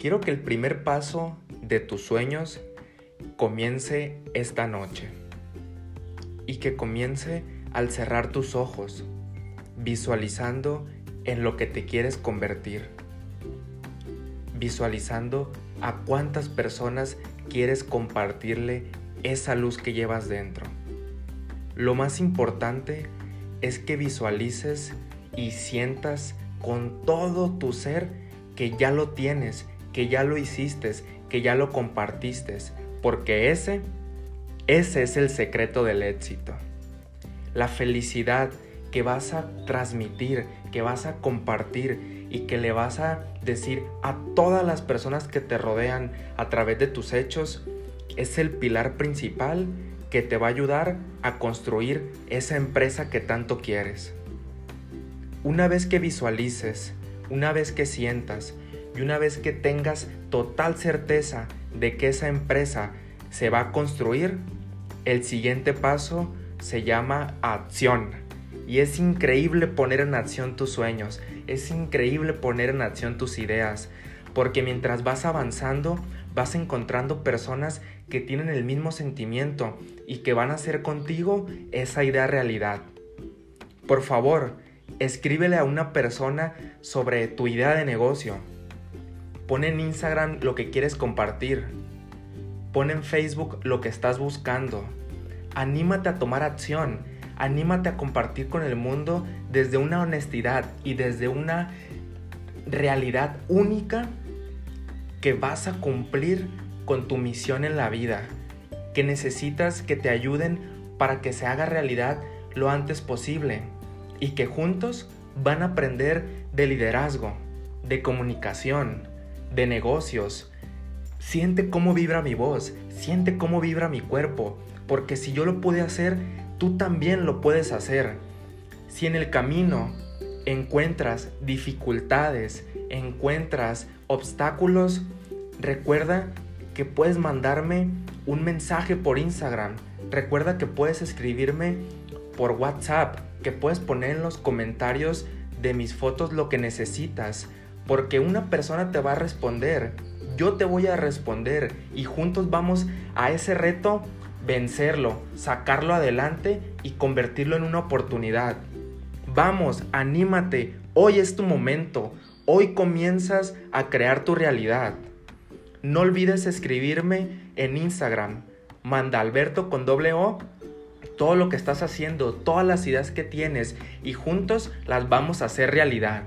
quiero 0.00 0.22
que 0.22 0.30
el 0.30 0.40
primer 0.40 0.82
paso 0.82 1.36
de 1.60 1.78
tus 1.78 2.02
sueños 2.02 2.58
comience 3.36 4.16
esta 4.32 4.66
noche 4.66 5.10
y 6.46 6.56
que 6.56 6.74
comience 6.74 7.44
al 7.74 7.90
cerrar 7.90 8.32
tus 8.32 8.54
ojos, 8.54 9.04
visualizando 9.76 10.86
en 11.24 11.42
lo 11.42 11.58
que 11.58 11.66
te 11.66 11.84
quieres 11.84 12.16
convertir, 12.16 12.88
visualizando 14.58 15.52
a 15.82 15.96
cuántas 16.06 16.48
personas 16.48 17.18
quieres 17.50 17.84
compartirle 17.84 18.84
esa 19.22 19.54
luz 19.54 19.76
que 19.76 19.92
llevas 19.92 20.30
dentro. 20.30 20.64
Lo 21.74 21.94
más 21.94 22.20
importante 22.20 23.04
es 23.60 23.78
que 23.78 23.98
visualices 23.98 24.94
y 25.36 25.50
sientas 25.50 26.34
con 26.58 27.02
todo 27.02 27.50
tu 27.50 27.74
ser 27.74 28.08
que 28.56 28.74
ya 28.78 28.90
lo 28.90 29.10
tienes, 29.10 29.66
que 29.92 30.08
ya 30.08 30.24
lo 30.24 30.36
hiciste, 30.36 30.92
que 31.28 31.42
ya 31.42 31.54
lo 31.54 31.70
compartiste, 31.70 32.58
porque 33.02 33.50
ese, 33.50 33.80
ese 34.66 35.02
es 35.02 35.16
el 35.16 35.30
secreto 35.30 35.84
del 35.84 36.02
éxito. 36.02 36.54
La 37.54 37.68
felicidad 37.68 38.50
que 38.90 39.02
vas 39.02 39.32
a 39.34 39.50
transmitir, 39.66 40.44
que 40.72 40.82
vas 40.82 41.06
a 41.06 41.16
compartir 41.16 42.26
y 42.30 42.40
que 42.40 42.58
le 42.58 42.72
vas 42.72 43.00
a 43.00 43.24
decir 43.44 43.82
a 44.02 44.16
todas 44.34 44.64
las 44.64 44.82
personas 44.82 45.26
que 45.28 45.40
te 45.40 45.58
rodean 45.58 46.12
a 46.36 46.48
través 46.48 46.78
de 46.78 46.86
tus 46.86 47.12
hechos, 47.12 47.64
es 48.16 48.38
el 48.38 48.50
pilar 48.50 48.96
principal 48.96 49.66
que 50.10 50.22
te 50.22 50.36
va 50.36 50.48
a 50.48 50.50
ayudar 50.50 50.96
a 51.22 51.38
construir 51.38 52.10
esa 52.28 52.56
empresa 52.56 53.10
que 53.10 53.20
tanto 53.20 53.60
quieres. 53.60 54.12
Una 55.44 55.68
vez 55.68 55.86
que 55.86 55.98
visualices, 55.98 56.92
una 57.30 57.52
vez 57.52 57.72
que 57.72 57.86
sientas 57.86 58.54
y 58.96 59.02
una 59.02 59.18
vez 59.18 59.38
que 59.38 59.52
tengas 59.52 60.08
total 60.30 60.76
certeza 60.76 61.48
de 61.74 61.96
que 61.96 62.08
esa 62.08 62.28
empresa 62.28 62.92
se 63.30 63.50
va 63.50 63.60
a 63.60 63.72
construir, 63.72 64.38
el 65.04 65.24
siguiente 65.24 65.72
paso 65.72 66.34
se 66.60 66.82
llama 66.82 67.34
acción. 67.42 68.10
Y 68.66 68.78
es 68.78 68.98
increíble 68.98 69.66
poner 69.66 70.00
en 70.00 70.14
acción 70.14 70.56
tus 70.56 70.70
sueños, 70.70 71.20
es 71.46 71.70
increíble 71.70 72.32
poner 72.32 72.70
en 72.70 72.82
acción 72.82 73.18
tus 73.18 73.38
ideas, 73.38 73.88
porque 74.34 74.62
mientras 74.62 75.02
vas 75.02 75.24
avanzando, 75.24 75.98
vas 76.34 76.54
encontrando 76.54 77.24
personas 77.24 77.82
que 78.08 78.20
tienen 78.20 78.48
el 78.48 78.64
mismo 78.64 78.92
sentimiento 78.92 79.78
y 80.06 80.18
que 80.18 80.34
van 80.34 80.50
a 80.50 80.54
hacer 80.54 80.82
contigo 80.82 81.46
esa 81.72 82.04
idea 82.04 82.26
realidad. 82.26 82.82
Por 83.86 84.02
favor, 84.02 84.56
escríbele 84.98 85.56
a 85.56 85.64
una 85.64 85.92
persona 85.92 86.54
sobre 86.80 87.26
tu 87.28 87.48
idea 87.48 87.74
de 87.74 87.84
negocio. 87.84 88.38
Pon 89.50 89.64
en 89.64 89.80
Instagram 89.80 90.38
lo 90.42 90.54
que 90.54 90.70
quieres 90.70 90.94
compartir. 90.94 91.64
Pon 92.72 92.88
en 92.88 93.02
Facebook 93.02 93.58
lo 93.64 93.80
que 93.80 93.88
estás 93.88 94.20
buscando. 94.20 94.84
Anímate 95.56 96.08
a 96.08 96.20
tomar 96.20 96.44
acción. 96.44 97.00
Anímate 97.36 97.88
a 97.88 97.96
compartir 97.96 98.48
con 98.48 98.62
el 98.62 98.76
mundo 98.76 99.26
desde 99.50 99.76
una 99.76 100.02
honestidad 100.02 100.66
y 100.84 100.94
desde 100.94 101.26
una 101.26 101.72
realidad 102.64 103.38
única 103.48 104.08
que 105.20 105.32
vas 105.32 105.66
a 105.66 105.80
cumplir 105.80 106.46
con 106.84 107.08
tu 107.08 107.16
misión 107.16 107.64
en 107.64 107.76
la 107.76 107.90
vida, 107.90 108.22
que 108.94 109.02
necesitas 109.02 109.82
que 109.82 109.96
te 109.96 110.10
ayuden 110.10 110.60
para 110.96 111.20
que 111.20 111.32
se 111.32 111.46
haga 111.46 111.66
realidad 111.66 112.20
lo 112.54 112.70
antes 112.70 113.00
posible 113.00 113.62
y 114.20 114.36
que 114.36 114.46
juntos 114.46 115.10
van 115.42 115.62
a 115.62 115.72
aprender 115.72 116.24
de 116.52 116.68
liderazgo, 116.68 117.34
de 117.82 118.00
comunicación, 118.00 119.09
de 119.54 119.66
negocios. 119.66 120.50
Siente 121.18 121.70
cómo 121.70 121.94
vibra 121.94 122.22
mi 122.22 122.34
voz, 122.34 122.72
siente 122.88 123.36
cómo 123.36 123.60
vibra 123.60 123.88
mi 123.88 124.00
cuerpo, 124.00 124.58
porque 124.86 125.16
si 125.16 125.32
yo 125.32 125.44
lo 125.44 125.60
pude 125.60 125.80
hacer, 125.80 126.16
tú 126.58 126.76
también 126.76 127.26
lo 127.26 127.40
puedes 127.40 127.72
hacer. 127.72 128.14
Si 128.88 129.06
en 129.06 129.16
el 129.16 129.30
camino 129.30 129.92
encuentras 130.46 131.28
dificultades, 131.40 132.64
encuentras 132.88 133.86
obstáculos, 134.06 135.02
recuerda 135.60 136.28
que 136.74 136.84
puedes 136.84 137.18
mandarme 137.18 137.88
un 138.26 138.44
mensaje 138.44 138.96
por 138.96 139.18
Instagram. 139.18 139.76
Recuerda 140.10 140.58
que 140.58 140.66
puedes 140.66 141.02
escribirme 141.02 141.76
por 142.36 142.52
WhatsApp, 142.52 143.18
que 143.42 143.52
puedes 143.52 143.78
poner 143.80 144.16
en 144.16 144.22
los 144.22 144.38
comentarios 144.38 145.26
de 145.60 145.74
mis 145.74 145.94
fotos 145.94 146.32
lo 146.32 146.48
que 146.48 146.58
necesitas, 146.58 147.48
porque 147.90 148.20
una 148.20 148.50
persona 148.50 148.92
te 148.92 149.00
va 149.00 149.12
a 149.12 149.16
responder, 149.16 149.94
yo 150.36 150.52
te 150.52 150.64
voy 150.64 150.86
a 150.86 150.94
responder 150.94 151.72
y 151.92 152.04
juntos 152.04 152.48
vamos 152.48 152.86
a 153.16 153.32
ese 153.32 153.52
reto 153.52 154.02
vencerlo, 154.46 155.20
sacarlo 155.34 155.92
adelante 155.92 156.60
y 156.84 156.90
convertirlo 156.92 157.56
en 157.56 157.64
una 157.64 157.80
oportunidad. 157.80 158.58
Vamos, 159.34 159.82
anímate, 159.90 160.76
hoy 160.94 161.18
es 161.18 161.34
tu 161.34 161.42
momento, 161.42 162.14
hoy 162.46 162.74
comienzas 162.74 163.56
a 163.72 163.88
crear 163.88 164.22
tu 164.22 164.36
realidad. 164.36 164.94
No 165.82 166.02
olvides 166.02 166.46
escribirme 166.46 167.40
en 167.56 167.76
Instagram, 167.76 168.42
manda 168.84 169.18
Alberto 169.18 169.68
con 169.68 169.84
doble 169.84 170.12
O 170.12 170.38
todo 171.18 171.34
lo 171.34 171.48
que 171.48 171.56
estás 171.56 171.82
haciendo, 171.82 172.34
todas 172.34 172.64
las 172.64 172.86
ideas 172.86 173.10
que 173.10 173.24
tienes 173.24 173.74
y 174.04 174.12
juntos 174.12 174.70
las 174.86 175.08
vamos 175.08 175.42
a 175.42 175.46
hacer 175.46 175.72
realidad. 175.72 176.22